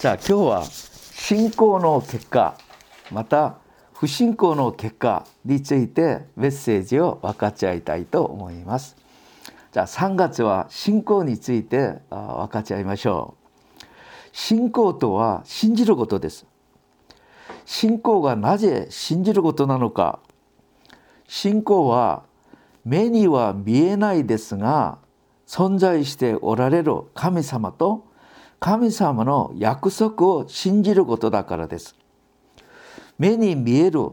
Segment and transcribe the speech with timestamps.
[0.00, 2.56] じゃあ今日は信仰の結果
[3.10, 3.56] また
[3.92, 8.96] 不信仰の結果についてメッセージを分かち合いたいと思います。
[9.72, 13.34] じゃあ3月は信仰について分かち合いましょ
[13.82, 13.86] う。
[14.30, 16.46] 信仰とは信じることです。
[17.64, 20.20] 信仰がなぜ信じることなのか。
[21.26, 22.22] 信仰は
[22.84, 24.98] 目には見えないですが
[25.48, 28.04] 存在しておられる神様と
[28.60, 31.94] 神様の約束を信じることだからです。
[33.18, 34.10] 目に見える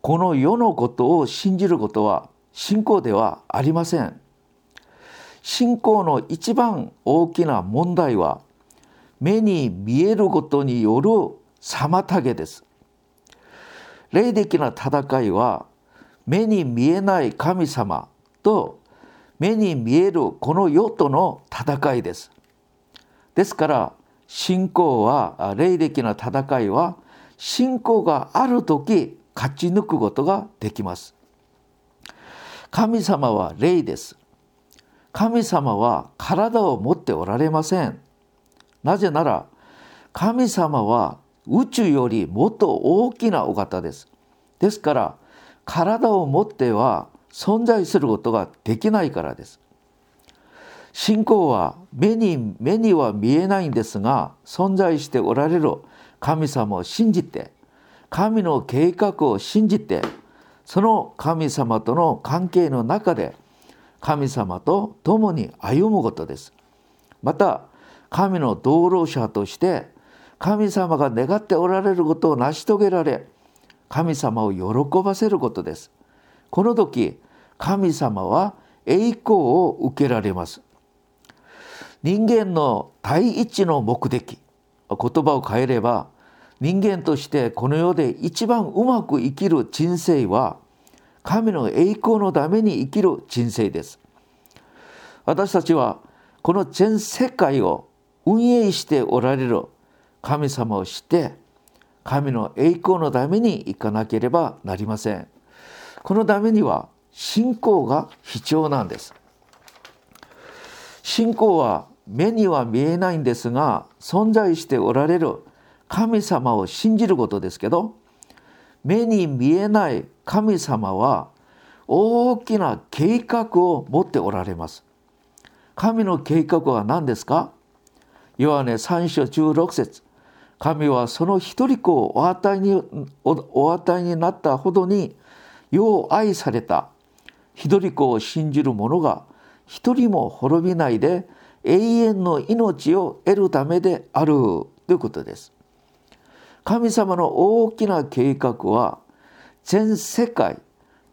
[0.00, 4.20] この世のことを信じることは信仰ではありません。
[5.42, 8.40] 信仰の一番大きな問題は
[9.20, 11.10] 目に見えることによる
[11.60, 12.64] 妨げです。
[14.12, 15.66] 霊的な戦いは
[16.26, 18.08] 目に見えない神様
[18.42, 18.80] と
[19.38, 22.30] 目に見えるこの世との戦いです。
[23.34, 23.92] ですから
[24.26, 26.96] 信仰は霊的な戦いは
[27.36, 31.14] 信仰がある時勝ち抜くことができます。
[32.70, 34.16] 神様は霊です。
[35.12, 37.98] 神様は体を持っておられません。
[38.84, 39.46] なぜなら
[40.12, 44.08] 神様は宇宙よりもっと大きなお方です。
[44.58, 45.16] ですから
[45.64, 49.59] 体を持っては存在することができないからです。
[50.92, 55.76] 信仰は目に目には見えないんですが存在しておられる
[56.18, 57.52] 神様を信じて
[58.08, 60.02] 神の計画を信じて
[60.64, 63.34] その神様との関係の中で
[64.00, 66.52] 神様と共に歩むことです。
[67.22, 67.62] また
[68.08, 69.88] 神の道路者として
[70.38, 73.26] 神様が願っておられることを成し遂げられ
[73.88, 75.90] 神様を喜ばせることです。
[76.50, 77.18] この時
[77.58, 78.54] 神様は
[78.86, 80.62] 栄光を受けられます。
[82.02, 84.38] 人間の第一の目的
[84.88, 86.08] 言葉を変えれば
[86.60, 90.58] 人間としてこの世で一番うまく生きる人生は
[91.22, 93.98] 神の栄光のために生きる人生です。
[95.26, 95.98] 私たちは
[96.42, 97.88] この全世界を
[98.24, 99.64] 運営しておられる
[100.22, 101.34] 神様を知って
[102.04, 105.28] 神の栄光のために行かなければなりません。
[106.02, 109.14] このためには信仰が必要なんです。
[111.02, 115.44] 信仰は目には見えないんですが存在しておられる
[115.88, 117.94] 神様を信じることですけど
[118.84, 121.28] 目に見えない神様は
[121.86, 124.84] 大きな計画を持っておられます。
[125.74, 127.52] 神の計画は何ですか？
[128.38, 130.02] ヨハネ3章16節。
[130.58, 132.82] 神はその一人子をお与えに
[133.24, 135.16] お与えになったほどに
[135.70, 136.88] よう愛された。
[137.54, 139.24] 一人子を信じる者が
[139.66, 141.28] 一人も滅びないで
[141.64, 145.52] 永遠の命を得るためであるということです。
[146.64, 148.98] 神様の大きな計画は
[149.64, 150.58] 全世界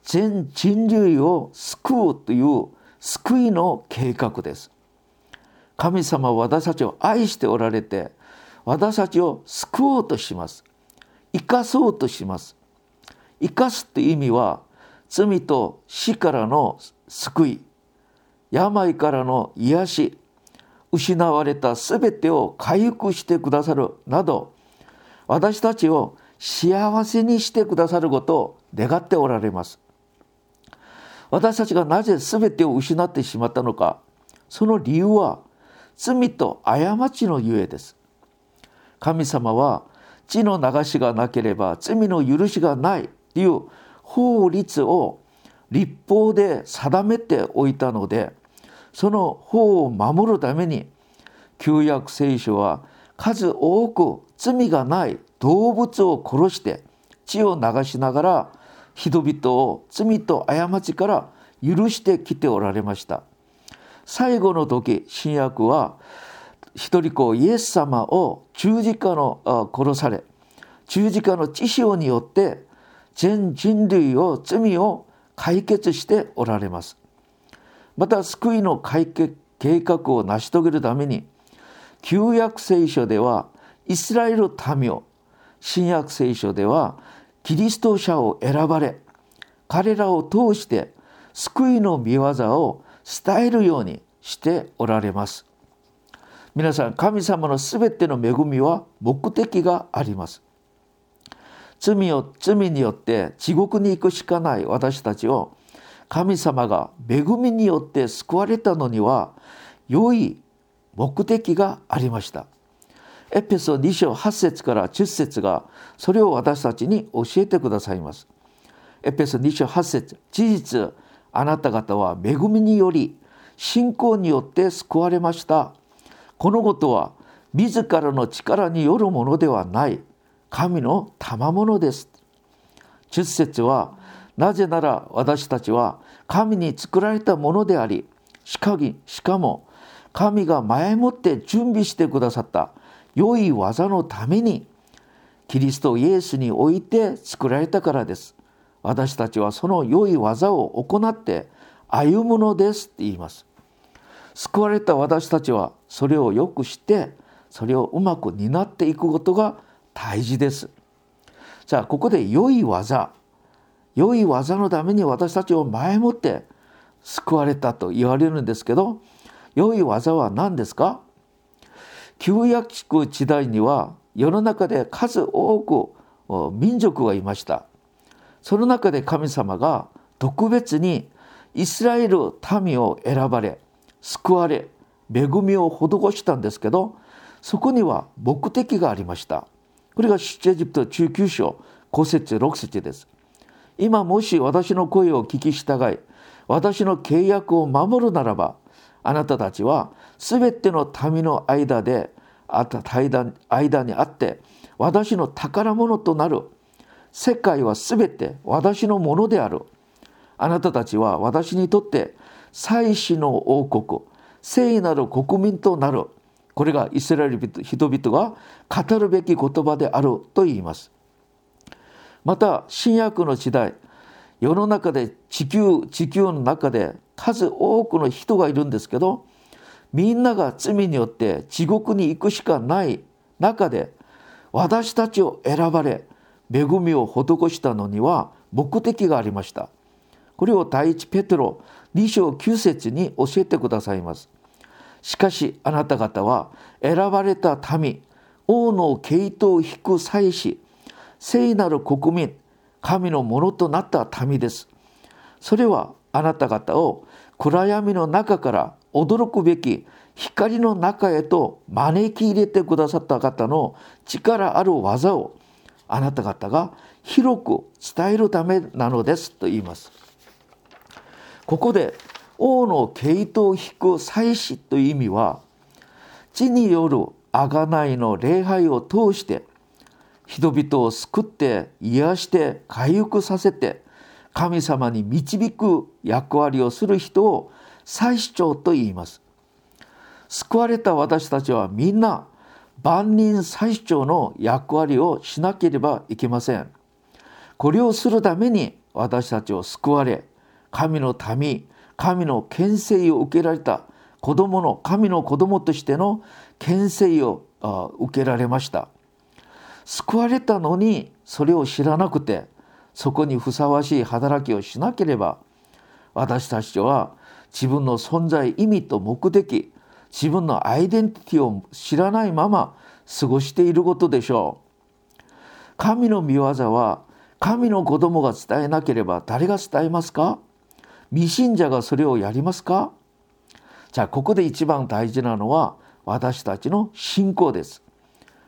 [0.04, 2.70] 全人類を救うという
[3.00, 4.72] 救いの計画です。
[5.76, 8.12] 神様は私たちを愛しておられて
[8.64, 10.64] 私たちを救おうとします。
[11.34, 12.56] 生かそうとします。
[13.42, 14.62] 生かすという意味は
[15.10, 17.62] 罪と死からの救い
[18.50, 20.18] 病からの癒し
[20.98, 24.54] 失われた全てを回復してくださるなど
[25.28, 29.80] 私たちを幸せにしてくださることを願っておられます。
[31.30, 34.00] 私たちがなぜ全てを失ってしまったのか
[34.48, 35.40] その理由は
[35.98, 37.96] 罪と過ちのゆえです。
[39.00, 39.84] 神様は
[40.28, 43.62] 血の流しがなければ罪の許しがないという
[44.02, 45.20] 法律を
[45.70, 48.32] 立法で定めておいたので
[48.98, 50.88] その法を守るために
[51.60, 52.82] 旧約聖書は
[53.16, 56.84] 数多く罪がない動物を殺して
[57.28, 58.52] 血を流しながら
[58.96, 61.30] 人々を罪と過ちから
[61.64, 63.22] 許してきておられました。
[64.04, 65.98] 最後の時新約は
[66.74, 70.24] 一人子イエス様を十字架の殺され
[70.88, 72.66] 十字架の知性によって
[73.14, 75.06] 全人類を罪を
[75.36, 76.98] 解決しておられます。
[77.98, 81.26] また救いの解決計画を成し遂げるために
[82.02, 83.48] 旧約聖書では
[83.88, 85.04] イスラエル民を
[85.60, 86.98] 新約聖書では
[87.44, 89.00] キリスト者を選ばれ
[89.68, 90.94] 彼らを通して
[91.34, 92.24] 救いの見業
[92.62, 92.84] を
[93.26, 95.46] 伝えるようにしておられます。
[96.56, 100.42] 皆さん神様のすべての恵みは目的があります。
[101.80, 105.56] 罪を罪によって地獄に行くしかない私たちを
[106.10, 109.34] 神様が恵みによって救われたのには
[109.88, 110.38] 良い
[110.96, 112.48] 目的がありました
[113.32, 115.66] エペソ2章8節から10節が
[115.98, 118.28] それを私たちに教えてくださいます。
[119.04, 120.94] エペソ2章8節事実
[121.34, 123.18] あなた方は恵みにより
[123.58, 125.74] 信仰によって救われました。
[126.38, 127.12] このことは
[127.54, 130.00] 自らの力によるものではない
[130.50, 132.10] 神の賜物です。
[133.12, 133.97] 10節は
[134.38, 138.06] なぜなら私たちは神に作られたものであり
[138.44, 139.68] しかしかも
[140.14, 142.72] 神が前もって準備してくださった
[143.16, 144.68] 良い技のために
[145.48, 148.36] キリストイエスにおいて作られたからです。
[148.84, 151.48] 私たちはその良い技を行って
[151.88, 153.46] 歩むのですって言います。
[154.34, 157.12] 救われた私たちはそれをよく知って
[157.50, 159.58] それをうまく担っていくことが
[159.94, 160.70] 大事です。
[161.66, 163.12] じゃあここで良い技
[163.98, 166.44] 良い技のために私たちを前もって
[167.02, 169.02] 救われたと言われるんですけど
[169.56, 171.02] 良い技は何ですか？
[172.20, 172.76] 旧約
[173.08, 175.60] 時代には世の中で数多
[176.30, 177.66] く民族がいました。
[178.44, 179.88] その中で神様が
[180.20, 181.10] 特別に
[181.56, 182.18] イスラエル
[182.62, 183.58] 民を選ばれ
[184.00, 184.68] 救われ
[185.12, 186.96] 恵みを施したんですけど
[187.42, 189.48] そこには目的がありました。
[189.96, 191.60] これが出エジプト中級章
[191.92, 193.08] 5節6節です。
[193.78, 196.00] 今もし私の声を聞き従い
[196.48, 198.56] 私の契約を守るならば
[199.04, 202.12] あなたたちは全ての民の間で
[202.48, 202.84] あった
[203.50, 204.42] 間にあって
[204.78, 206.42] 私の宝物となる。
[207.12, 209.62] 世界は全て私のものである。
[210.38, 212.16] あなたたちは私にとって
[212.52, 214.02] 祭司の王国
[214.42, 216.06] 聖なる国民となる。
[216.54, 218.36] これがイスラエル人々が
[218.70, 220.92] 語るべき言葉であると言います。
[222.28, 223.74] また新約の時代
[224.42, 229.26] 世の中で地球地球の中で数多くの人がいるんですけど
[229.94, 233.00] みんなが罪によって地獄に行くしかない
[233.40, 233.94] 中で
[234.52, 236.04] 私たちを選ばれ
[236.54, 239.70] 恵みを施したのには目的がありました。
[240.36, 241.62] これを第一ペテロ
[241.96, 244.30] 2章9節に教えてくださいます。
[245.02, 246.50] しかしあなた方は
[246.82, 248.04] 選ばれた民
[248.48, 250.60] 王の系統を引く祭司
[251.20, 252.36] 聖なる国民
[252.82, 254.68] 神のものとなった民です。
[255.40, 257.06] それはあなた方を
[257.38, 259.86] 暗闇の中から驚くべき
[260.16, 263.76] 光の中へと招き入れてくださった方の
[264.06, 265.36] 力ある技を
[265.88, 266.74] あなた方が
[267.04, 267.64] 広く
[267.96, 269.92] 伝えるためなのですと言います。
[271.46, 271.94] ここで
[272.38, 275.40] 王の系統を引く祭司という意味は
[276.34, 276.98] 地による
[277.32, 279.44] 贖いの礼拝を通して
[280.28, 283.82] 人々を救って癒して回復させて
[284.34, 287.52] 神様に導く役割をする人を
[287.86, 289.22] 祭司長と言います。
[290.28, 292.28] 救われた私たちはみんな
[292.84, 296.70] 万人祭司長の役割をしなければいけません。
[297.56, 300.26] これをするために私たちを救われ
[300.70, 303.86] 神の民神の権勢を受けられた
[304.20, 306.22] 子供の神の子供としての
[306.60, 307.46] 権勢を
[307.98, 308.90] 受けられました。
[309.90, 312.46] 救われたのにそれを知らなくて
[312.94, 315.38] そこにふさわしい働きをしなければ
[316.14, 317.14] 私たちは
[317.54, 319.72] 自分の存在意味と目的
[320.12, 322.76] 自分のアイデンティティを知らないまま
[323.20, 324.60] 過ごしていることでしょ
[325.18, 325.24] う。
[325.78, 327.04] 神の御業は
[327.40, 330.40] 神の子供が伝えなければ誰が伝えますか？
[331.12, 332.92] 未信者がそれをやりますか？
[333.94, 337.84] じゃあここで一番大事なのは私たちの信仰です。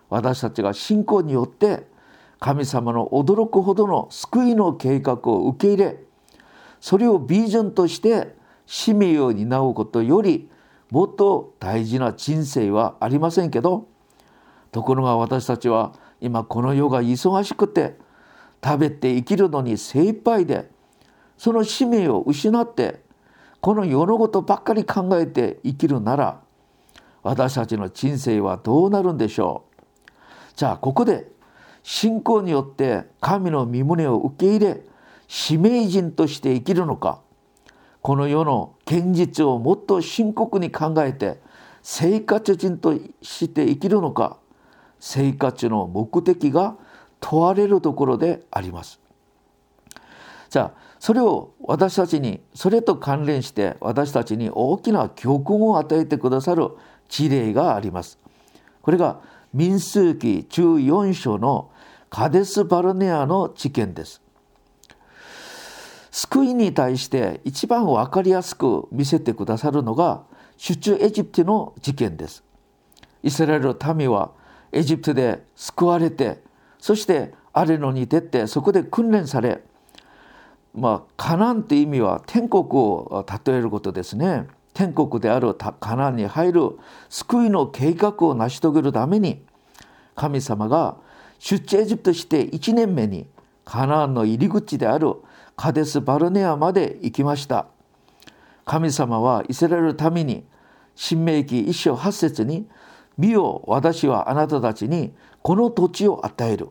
[0.09, 1.87] 私たちが信仰によって
[2.39, 5.99] 神様の驚くほどの救いの計画を受け入れ
[6.79, 8.35] それをビジョンとして
[8.65, 10.49] 使命を担うことより
[10.89, 13.87] もっと大事な人生はありませんけど
[14.71, 17.97] ところが私たちは今この世が忙しくて
[18.63, 20.69] 食べて生きるのに精一杯で
[21.37, 23.01] その使命を失って
[23.61, 26.41] この世のことばっかり考えて生きるなら
[27.23, 29.68] 私たちの人生はどうなるんでしょう？
[30.59, 31.25] じゃあここで
[31.83, 34.81] 信仰によって神の身旨を受け入れ
[35.29, 37.21] 使命人として生きるのか
[38.01, 41.39] この世の現実をもっと深刻に考えて
[41.81, 44.35] 生活人として生きるのか
[44.99, 46.75] 生活の目的が
[47.21, 48.99] 問われるところであります。
[50.49, 56.71] じゃあそれを私たちにそれと関連して私たちに大きな教訓を与えてくださる
[57.07, 58.19] 事例があります。
[58.81, 59.21] これが
[59.53, 61.71] 民数記14章の
[62.09, 64.21] カデス・バルネアの事件です。
[66.11, 70.23] 救いに対して一番分かりやすく見せてくださるのが
[70.57, 72.43] 出中エジプトの事件です。
[73.23, 74.31] イスラエルの民は
[74.71, 76.41] エジプトで救われて
[76.79, 79.61] そしてアレノに出てそこで訓練され
[80.73, 84.47] まあカナンという意味は天国を例えることですね
[84.79, 86.61] 天国であるカナンに入る
[87.09, 89.43] 救いの計画を成し遂げるために
[90.15, 90.95] 神様が
[91.37, 93.27] 出地エジプトして1年目に
[93.65, 95.15] カナンの入り口である
[95.57, 97.67] カデス・バルネアまで行きました。
[98.63, 100.45] 神様はイスラエルのために
[100.95, 102.65] 新明記一章八節に
[103.19, 106.69] 「見よ私はあなたたちにこの土地を与える」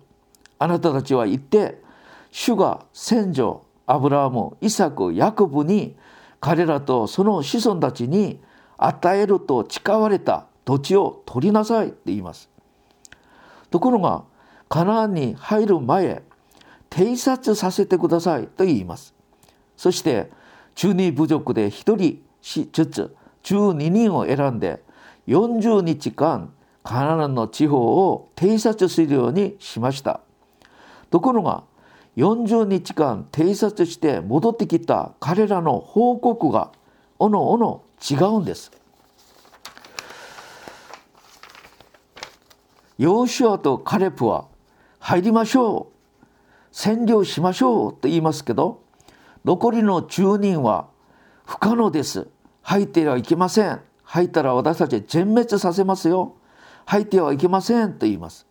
[0.59, 1.83] あなたたちは言って
[2.31, 5.95] 主が先祖アブラハムイサクヤコブに
[6.41, 8.41] 彼らとその子孫たちに
[8.77, 12.49] 与えると誓われた土地を取りなさいって言います。
[13.71, 14.25] ところが
[14.69, 16.23] カナンに入る前
[16.91, 19.15] 偵察させてくださいと言います。
[19.77, 20.31] そして
[20.75, 22.23] 中二部族で一人
[22.73, 24.83] ずつ12人を選んで
[25.27, 26.53] 40日間
[26.83, 30.21] カナンの地方を偵察するようにしました。
[31.11, 31.65] ところが
[32.19, 36.73] 40日間偵察して戻ってきた彼らの報告が
[37.21, 38.73] おのおの違うんです。
[42.99, 44.47] ヨーシュアとカレプは
[44.99, 46.75] 入りましょう。
[46.75, 48.83] 占領しましょうと言いますけど
[49.45, 50.89] 残りの10人は
[51.47, 52.27] 不可能です。
[52.63, 53.81] 入ってはいけません。
[54.03, 56.35] 入ったら私たち全滅させますよ。
[56.85, 58.48] 入ってはいけませんと言います。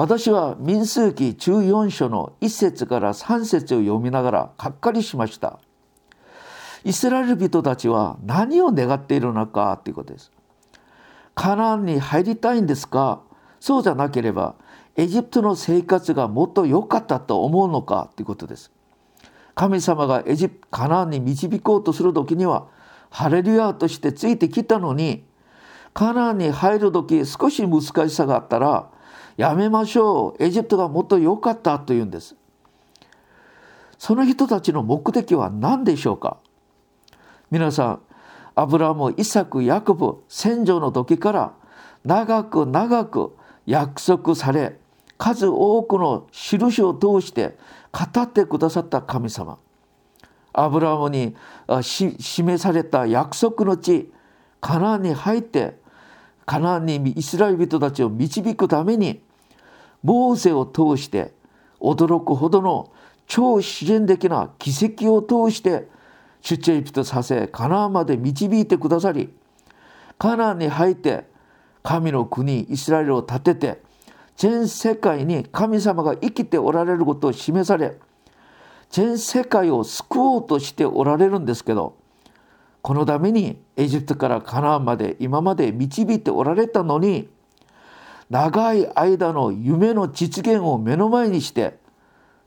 [0.00, 5.60] 私は民数記14書の1節から3節を読みながらがっかりしました。
[6.84, 10.32] イスラエル人たちは何を願っているのかということです。
[11.34, 13.20] カナンに入りたいんですか？
[13.60, 14.54] そうじゃなければ
[14.96, 18.08] エジプトの生活がもっと良かったと思うのか？
[18.16, 18.72] ということです。
[19.54, 22.68] 神様がエジプカナンに導こうとする時には
[23.10, 25.24] ハレルヤとしてついてきたのに
[25.92, 28.88] カナンに入る時少し難しさがあったら
[29.40, 30.44] やめましょう。
[30.44, 32.36] エジプトがもっと良かったというんです。
[33.96, 36.36] その人たちの目的は何でしょうか？
[37.50, 38.00] 皆さん
[38.54, 41.54] アブラムイサクヤコブ戦場の時から
[42.04, 44.78] 長く長く約束され
[45.16, 47.56] 数多くの印を通して
[47.92, 49.56] 語ってくださった神様。
[50.52, 51.34] アブラムに
[51.80, 54.12] 示された約束の地
[54.60, 55.78] カナンに入って
[56.44, 59.22] カナンにイスラエル人たちを導くために
[60.02, 61.32] モーセを通して
[61.80, 62.92] 驚くほどの
[63.26, 65.88] 超自然的な奇跡を通して
[66.42, 69.30] 出チエジプトさせカナンまで導いてくださり
[70.18, 71.24] カナンに入って
[71.82, 73.82] 神の国イスラエルを建てて
[74.36, 77.96] 全世界に神様が生きておられることを示され
[78.90, 81.96] 全世界を救おうとしておられるんですけど
[82.82, 87.28] このためにエジプトからカナンまで今まで導いておられたのに
[88.30, 91.78] 長い間の夢の実現を目の前にして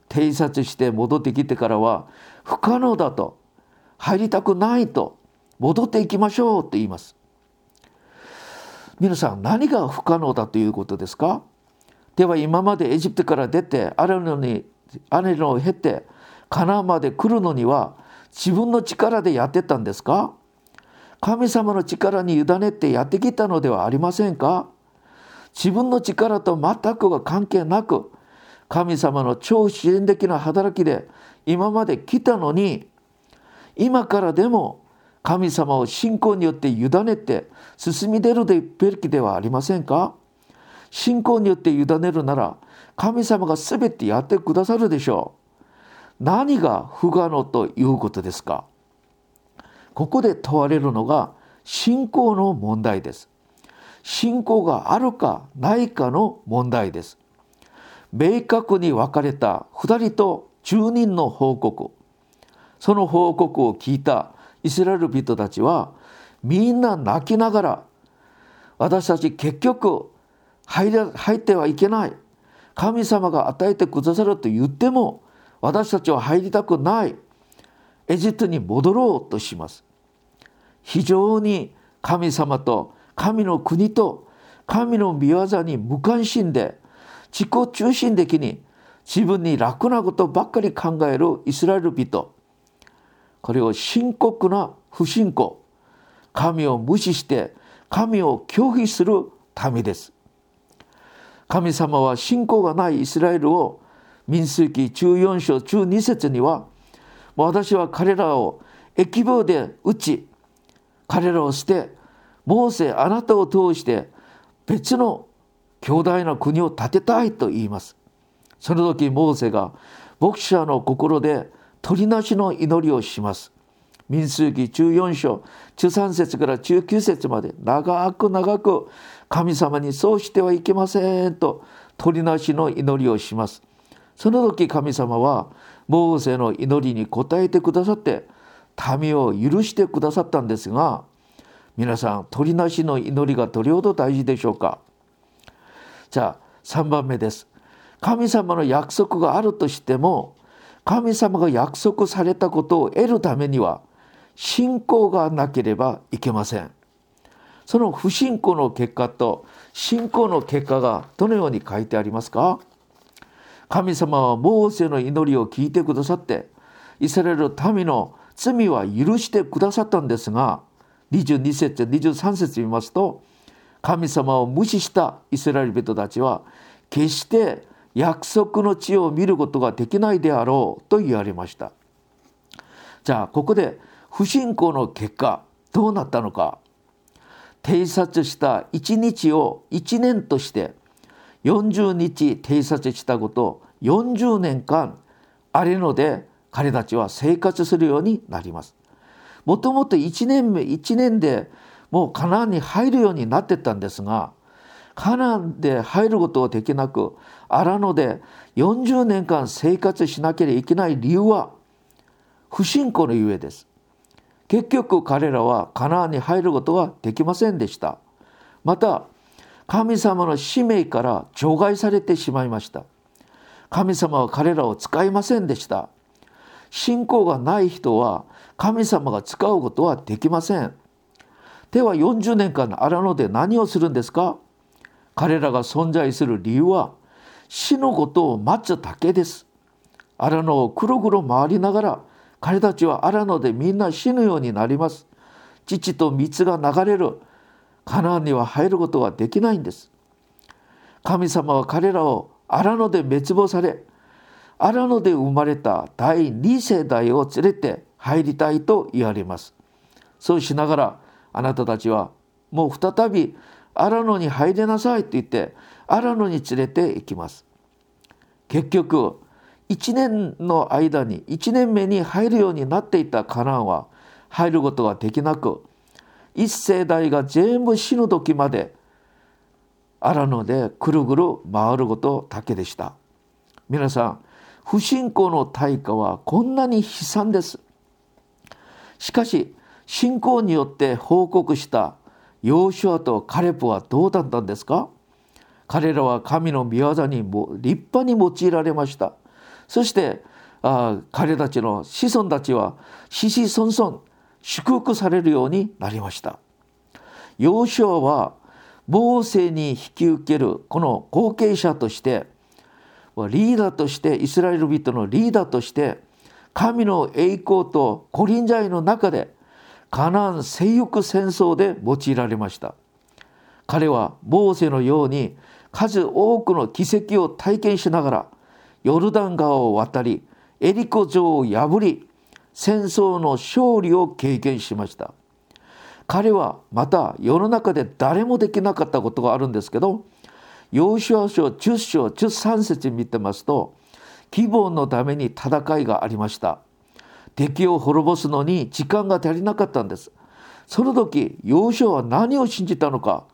[0.10, 2.08] 偵察して戻ってきてからは
[2.44, 3.38] 不可能だと
[3.98, 5.18] 入りたくないと
[5.60, 7.16] 戻っていきましょうと言います。
[9.00, 11.42] 皆さん何が不可能だということですか？
[12.16, 14.66] では今までエジプトから出てアレノに
[15.10, 16.06] アレノを経て
[16.50, 17.96] カナンまで来るのには
[18.32, 20.34] 自分の力でやってたんですか？
[21.20, 24.70] 神様の力に委ねてやってきたのではありませんか？
[25.56, 28.12] 自分の力と全くが関係なく
[28.70, 31.08] 神様の超自然的な働きで
[31.46, 32.88] 今まで来たのに
[33.76, 34.84] 今からでも
[35.22, 40.16] 神様を信仰によって委ねて進み出るべきではありませんか？
[40.92, 42.58] 信仰によって委ねるなら
[42.96, 45.34] 神様が全てやってくださるでしょ
[46.20, 46.24] う。
[46.24, 48.66] 何が不可能ということですか？
[49.94, 51.32] ここで問われるのが
[51.64, 53.30] 信仰の問題です。
[54.04, 57.18] 信仰があるかないかの問題です。
[58.12, 61.92] 明確に分かれた2人と10人の報告。
[62.80, 65.94] その報告を聞いたイスラエル人たちは
[66.44, 67.84] みんな泣きながら
[68.78, 70.12] 私たち結局
[70.66, 72.14] 入入ってはいけない。
[72.76, 75.24] 神様が与えてくださると言っても
[75.62, 77.16] 私たちは入りたくない。
[78.08, 79.86] エジプトに戻ろうとします。
[80.82, 84.28] 非常に神様と神の国と
[84.66, 86.80] 神の御業に無関心で
[87.32, 88.64] 自己中心的に
[89.06, 92.34] 自分に楽なことばっかり考えるイスラエル人。
[93.42, 95.62] これを深刻な不信仰。
[96.32, 97.54] 神を無視して
[97.90, 99.14] 神を拒否する
[99.72, 100.14] 民です。
[101.48, 103.82] 神様は信仰がないイスラエルを
[104.28, 106.66] 民数記14章12節には
[107.36, 108.62] 私は彼らを
[108.96, 110.28] 疫病で打ち
[111.08, 111.90] 彼らを捨て
[112.46, 114.10] モーセあなたを通して
[114.66, 115.28] 別の
[115.82, 117.96] 強大な国を建てたいと言います。
[118.60, 119.74] その時モーセが
[120.20, 123.52] 牧者の心で鳥なしの祈りをします。
[124.10, 125.44] 民数記14章
[125.78, 128.90] 13節から19節まで長く長く
[129.30, 131.64] 神様にそうしてはいけませんと
[131.98, 133.62] 鳥なしの祈りをします。
[134.16, 135.48] その時神様は
[135.88, 138.28] モーセの祈りに応えてくださって
[139.00, 141.04] 民を許してくださったんですが
[141.76, 144.80] 皆さん鳥なしの祈りがどれほど大事でしょうか？
[146.12, 147.48] じゃあ3番目です。
[148.00, 150.36] 神様の約束があるとしても
[150.86, 153.82] 神様が約束されたことを得るためには
[154.36, 156.72] 信仰がなければいけません。
[157.66, 162.60] その不信仰の結果と信仰の結果がどのように書いてありますか？
[163.70, 166.50] 神様はモーセの祈りを聞いてくださって
[167.00, 170.62] イスラエル民の罪は許してくださったんですが
[171.14, 173.22] 22節23節見ますと
[173.82, 176.42] 神様を無視したイスラエル人たちは
[176.90, 181.72] 決して約束の地を見ることができないであろうと言われました
[183.04, 183.80] じゃあここで
[184.10, 186.58] 不信仰の結果どうなったのか
[187.62, 190.74] 偵察した1日を1年として
[191.44, 194.98] 40日偵察したこと40年間
[195.52, 198.76] あれので彼たちは生活するようになります。
[199.46, 201.50] もともと1年目1年で
[201.92, 204.32] もうカナンに入るようになってったんですが
[204.96, 207.16] カナンで入ることができなく
[207.50, 208.22] 荒野で
[208.56, 211.52] 40年間生活しなければいけない理由は
[212.52, 213.68] 不信仰のゆえです。
[214.48, 217.98] 結局彼らはカナンに入ることができませんでした。
[218.64, 219.06] また
[219.66, 222.84] 神様の使命から除外されてしまいました。
[223.72, 225.90] 神様は彼らを使いませんでした。
[226.76, 228.26] 信仰がない人は
[228.58, 230.74] 神様が使うことはできません。
[231.70, 234.38] では40年間荒野で何をするんですか？
[235.14, 236.94] 彼らが存在する理由は
[237.48, 239.46] 死のことを待つだけです。
[240.18, 242.00] 荒野をくるぐる回りながら
[242.42, 245.06] 彼たちは荒野でみんな死ぬようになります。
[245.68, 247.20] 父と蜜が流れる
[247.86, 249.92] カナンには入ることはできないんです。
[251.04, 253.84] 神様は彼らを荒野で滅亡され
[254.66, 259.54] 荒野で生まれた第2世代を連れて入りたいと言われます。
[260.20, 261.00] そうしながら
[261.34, 262.12] あなたたちは
[262.50, 263.36] もう再び
[263.74, 265.54] 荒野に入れなさいと言って
[265.86, 267.46] 荒野に連れて行きます。
[268.48, 269.20] 結局
[269.68, 273.88] 1年の間に1年目に入るようになっていたカナンは
[274.30, 275.62] 入ることができなく
[276.36, 278.74] 一世代が全部死ぬ時まで
[280.00, 282.94] 荒野でくるぐる回ることだけでした
[283.70, 284.23] 皆さん
[284.66, 287.60] 不信仰の対価はこんなに悲惨です。
[288.98, 289.54] しかし
[289.86, 291.96] 信仰によって報告した
[292.42, 294.90] ヨーシュアとカレプはどうだったんですか？
[295.68, 299.14] 彼らは神の御業にも立派に用いられました。
[299.68, 300.24] そして
[300.62, 302.76] あ彼たちの子孫たちは
[303.10, 304.02] 子々孫々
[304.42, 306.40] 祝福されるようになりました。
[307.38, 308.34] ヨーシュアは
[308.88, 312.28] モーセに引き受けるこの後継者として
[313.16, 316.00] リーダーとしてイスラエル人のリーダーとして
[316.54, 319.34] 神の栄光とコリンジャイの中で
[319.92, 322.76] カナン征服戦争で用いられました。
[323.68, 325.36] 彼はモーセのように
[325.72, 328.26] 数多くの奇跡を体験しながら
[328.84, 330.24] ヨルダン川を渡り
[330.60, 332.08] エリコ城を破り
[332.54, 335.14] 戦争の勝利を経験しました。
[336.06, 340.06] 彼はまた世の中で誰もできなかったことがあるんですけど
[340.74, 343.76] 要所書10章13節見てますと
[344.32, 346.62] 希望のために戦いがありました。
[347.36, 350.12] 敵を滅ぼすのに時間が足りなかったんです。
[350.66, 353.26] その時要所は何を信じたのか。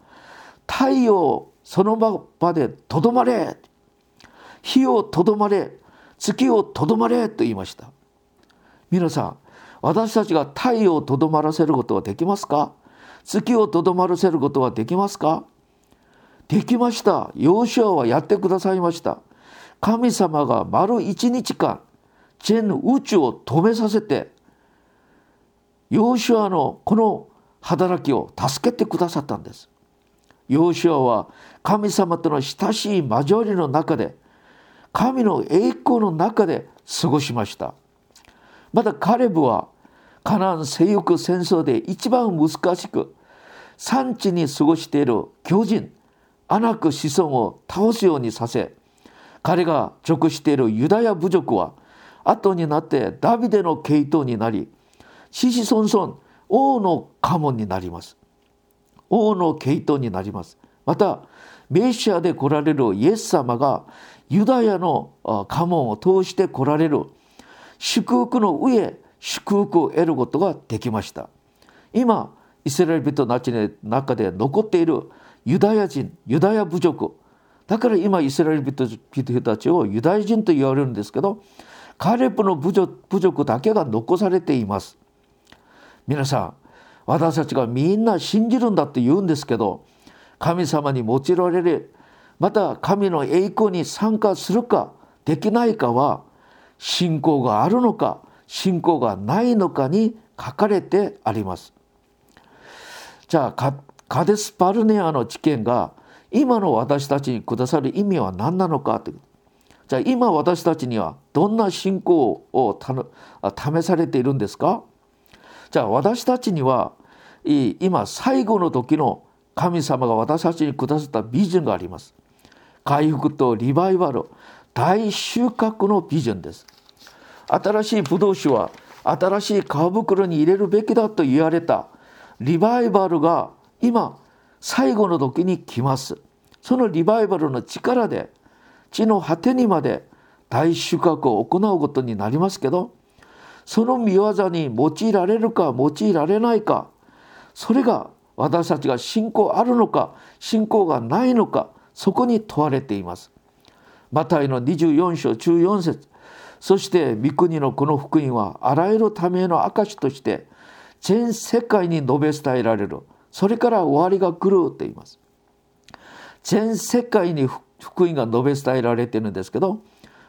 [0.67, 3.55] 太陽その場でとどまれ
[4.61, 5.71] 火をとどまれ
[6.17, 7.89] 月をとどまれと言いました。
[8.91, 9.37] 皆さん
[9.81, 12.73] 私たちが太陽をとどまらせることはできますか？
[13.23, 15.45] 月をとどまらせることはできますか？
[16.49, 17.31] できました。
[17.35, 19.19] ヨーシュアはやってくださいました。
[19.79, 21.79] 神様が丸一日間
[22.39, 24.31] 全宇宙を止めさせて
[25.89, 27.27] ヨーシュアのこの
[27.61, 29.69] 働きを助けてくださったんです。
[30.47, 31.27] ヨーシュアは
[31.61, 34.15] 神様との親しい交わりの中で
[34.91, 36.67] 神の栄光の中で
[37.01, 37.75] 過ごしました。
[38.73, 39.67] またカレブは
[40.23, 43.13] カナン征服戦争で一番難しく
[43.77, 45.91] 産地に過ごしている巨人
[46.49, 48.73] アナク子孫を倒すようにさせ
[49.41, 51.73] 彼が属しているユダヤ部族は
[52.23, 54.67] 後になってダビデの系統になり
[55.31, 56.17] 子々孫々
[56.49, 58.17] 王の家紋になります。
[59.09, 60.57] 王の系統になります。
[60.85, 61.21] また
[61.69, 63.83] メシアで来られるイエス様が
[64.27, 65.13] ユダヤの
[65.47, 67.03] 家紋を通して来られる
[67.77, 71.29] 祝福の上祝福を得ることができました。
[71.93, 72.33] 今
[72.65, 75.03] イスラエル人たちの中で残っている
[75.45, 77.15] ユダヤ人ユダヤ部族
[77.67, 81.43] だから今イスラエル人たちをユダヤ人と言われるんですけど
[81.97, 84.97] カレプの部族だけが残されています
[86.07, 86.53] 皆さん
[87.05, 89.85] 私たちがみんな信じるんだって言うんですけど
[90.37, 91.93] 神様に用いられる
[92.39, 94.93] また神の栄光に参加するか
[95.25, 96.23] できないかは
[96.77, 101.73] 信仰があるのか信仰がないのかに書かれてあります。
[103.27, 103.73] じゃあ
[104.09, 105.93] カデスパルネアの知見が
[106.31, 109.19] 今の私たちにくださる意味は何なのかという
[109.87, 112.79] じゃあ今私たちにはどんな信仰を
[113.55, 114.83] 試されているんですか？
[115.71, 116.91] じゃあ私たちには
[117.43, 119.23] 今最後の時の
[119.55, 122.13] 神様が私たちにくださったビジョンがあります。
[122.83, 124.25] 回復とリバイバル
[124.73, 126.67] 大収穫のビジョンです。
[127.47, 128.71] 新しいブドウ酒は
[129.03, 131.87] 新しい皮袋に入れるべきだと言われた
[132.39, 133.49] リバイバルが
[133.81, 134.19] 今
[134.59, 136.17] 最後の時に来ます。
[136.61, 138.29] そのリバイバルの力で
[138.91, 140.07] 地の果てにまで
[140.49, 142.93] 大収穫を行うことになりますけど
[143.65, 146.89] その見業に用いられるか用いられないか
[147.53, 153.31] それが私たちが信仰あるのか信仰がないのかそこに問われています。
[154.11, 156.07] マタイの24章14節
[156.59, 160.47] そして御国のこの福音はあらゆるための証として
[160.99, 165.19] 全世界に述べ伝えられるそれから終わりが来ると言います。
[166.43, 167.47] 全世界に
[167.79, 169.81] 福音が述べ伝えられてるんですけど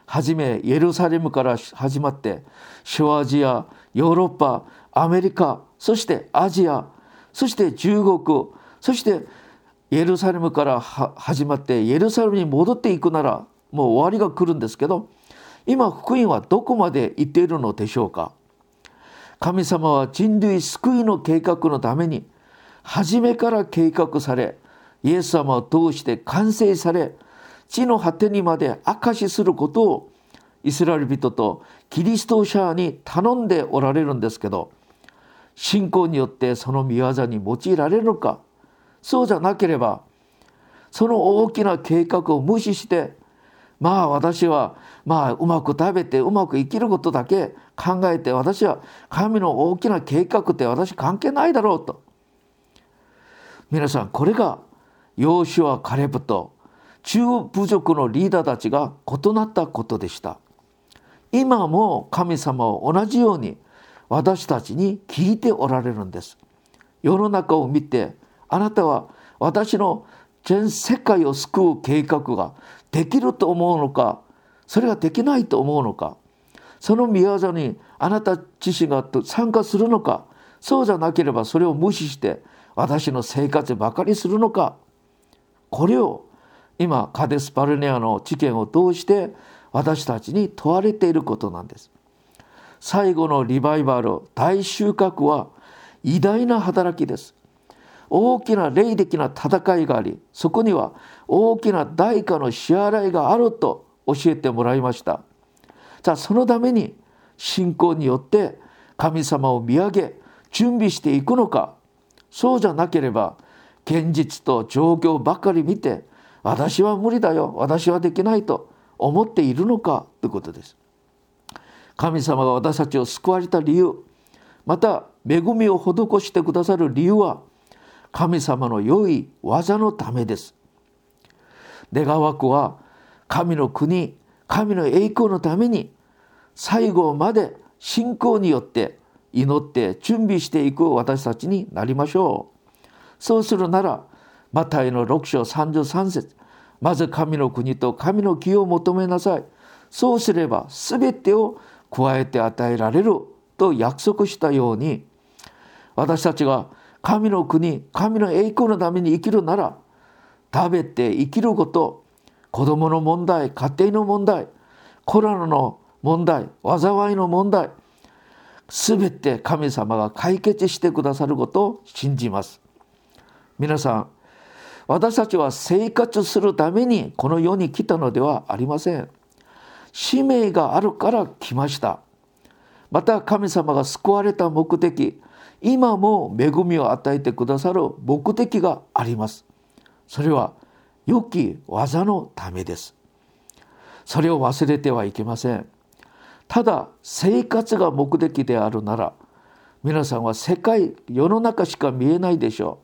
[0.05, 2.43] 初めエルサレムから始まって
[2.83, 6.87] 小アジアヨーロッパアメリカそしてアジア
[7.33, 8.21] そして中国
[8.79, 9.25] そして
[9.89, 15.09] エルサレムから始まってエルサレムに戻っていくならもう終わりが来るんですけど
[15.65, 18.33] 今福音はどこまで行っているのでしょうか
[19.39, 22.25] 神様は人類救いの計画のために
[22.83, 24.57] 初めから計画され
[25.03, 27.15] イエス様を通して完成され
[27.67, 30.11] 地の果てにまで証しすることを
[30.63, 34.71] イスラエル人とキリスト者に頼んでおられるんですけど
[35.55, 38.39] 信仰によってその見業に用いられるのか
[39.01, 40.01] そうじゃなければ
[40.91, 43.13] その大きな計画を無視して
[43.79, 52.10] まあ私はまあうまく食べてうまく生きることだけ考えて私は神の大きな計画って私関係ないだろうと。
[53.71, 54.59] 皆さんこれが
[55.15, 56.53] ヨーシュア・カレブと
[57.03, 57.21] 中
[57.53, 60.39] 部族のリーダーたちが異なったことでした。
[61.31, 63.57] 今も神様を同じように
[64.09, 66.37] 私たちに聞いておられるんです。
[67.01, 68.13] 世の中を見て
[68.49, 69.07] あなたは
[69.39, 70.05] 私の
[70.43, 72.53] 全世界を救う計画が
[72.91, 74.21] できると思うのか
[74.67, 76.17] それができないと思うのか
[76.79, 80.25] その見業にあなた自身が参加するのか
[80.59, 82.43] そうじゃなければそれを無視して
[82.75, 84.75] 私の生活ばかりするのか
[85.69, 86.25] これを
[86.79, 89.33] 今カデスパルネアの事件を通して
[89.71, 91.91] 私たちに問われていることなんです。
[92.79, 95.49] 最後のリバイバル大収穫は
[96.03, 97.35] 偉大な働きです。
[98.09, 100.93] 大きな霊的な戦いがありそこには
[101.27, 105.21] 大きな代価の支払いがあると教えてもらいました。
[106.03, 106.95] じゃあそのために
[107.37, 108.59] 信仰によって
[108.97, 110.19] 神様を見上げ
[110.51, 111.75] 準備していくのか
[112.31, 113.37] そうじゃなければ
[113.85, 116.05] 現実と状況ばかり見て
[116.41, 120.77] 私は無理だよ私はできないと思っているのかということです。
[121.97, 123.93] 神様が私たちを救われた理由
[124.65, 127.41] また恵みを施してくださる理由は
[128.11, 130.55] 神様の良い技のためです。
[131.93, 132.77] 願わくは
[133.27, 134.17] 神の国
[134.47, 135.93] 神の栄光のために
[136.55, 138.99] 最後まで信仰によって
[139.33, 142.87] 祈って準備していく私たちになりましょう。
[143.19, 144.03] そうするなら
[144.51, 146.35] マタイの6章33節
[146.81, 149.43] まず神の国と神の義を求めなさい。
[149.89, 151.59] そうすれば全てを
[151.91, 153.13] 加えて与えられる
[153.57, 155.05] と約束したように
[155.95, 156.67] 私たちが
[157.01, 159.77] 神の国神の栄光のために生きるなら
[160.53, 162.03] 食べて生きること
[162.51, 164.47] 子供の問題家庭の問題
[165.05, 167.69] コロナの問題災いの問題
[168.71, 172.61] 全て神様が解決してくださることを信じます
[173.59, 174.07] 皆さん
[174.91, 179.09] 私たちは生活するためにこの世に来たのではありません。
[179.93, 182.01] 使命があるから来ました。
[182.91, 185.21] また神様が救われた目的、
[185.61, 189.45] 今も恵みを与えてくださる目的があります。
[190.07, 190.53] それは
[191.05, 192.93] 良き技のためです。
[194.03, 195.69] それを忘れてはいけません。
[196.51, 199.13] ただ生活が目的であるなら
[199.85, 202.79] 皆さんは世界世の中しか見えないでしょ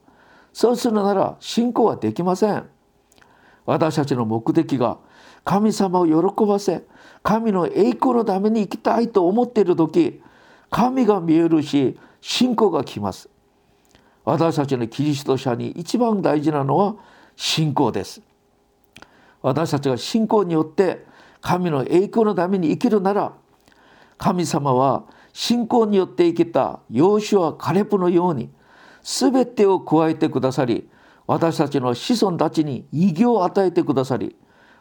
[0.54, 0.58] う。
[0.58, 2.66] そうするなら信仰はできません。
[3.66, 5.00] 私たちの目的が
[5.44, 6.84] 神様を喜ばせ
[7.24, 10.22] 神の栄光のために生きたいと思っている時
[10.70, 13.28] 神が見えるし信仰が来ます。
[14.24, 16.96] 私たちのキリスト者に一番大事なのは
[17.36, 18.22] 信仰です。
[19.42, 21.06] 私たちが信仰によって
[21.42, 23.34] 神の栄光のために生きるなら
[24.18, 28.50] 神様は信仰によって生きた養子はカレプのように
[29.04, 30.90] 全てを加えてくださり
[31.28, 34.36] 私たちの子孫たちに異業を与えてくださり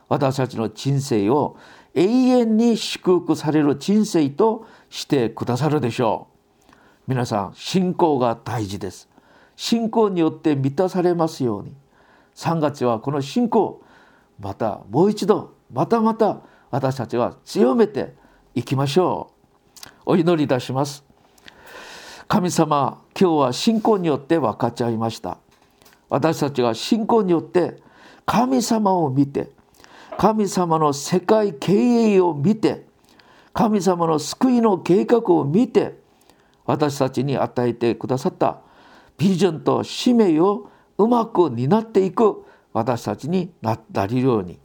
[0.09, 1.57] 私たちの人生を
[1.95, 6.29] 永遠に祝福される人生としてくださるでしょ
[6.69, 6.73] う。
[7.09, 9.09] 皆さん信仰が大事です。
[9.57, 11.75] 信仰によって満たされますように。
[12.35, 13.83] 3月はこの信仰
[14.39, 18.15] またもう一度またまた私たちは強めて
[18.57, 19.33] いきましょ
[20.07, 20.13] う。
[20.13, 21.05] お祈りいたします。
[22.27, 25.37] 神様今日は信仰によって分かちゃいました。
[26.09, 27.77] 私たちが信仰によって
[28.25, 29.51] 神様を見て
[30.17, 32.87] 神様の世界経営を見て
[33.53, 35.99] 神様の救いの計画を見て
[36.65, 38.63] 私たちに与えてくださった
[39.19, 44.59] ビジョンと使命をうまく担っていく私たちになりるように。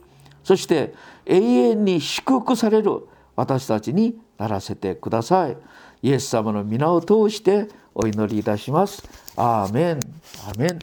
[0.45, 0.93] そして
[1.25, 5.58] 永遠に祝福される私たちにならせてください。
[6.02, 9.04] イエス様の皆を通してお祈りいたします。
[9.36, 10.00] アーメン。
[10.48, 10.80] アーメン。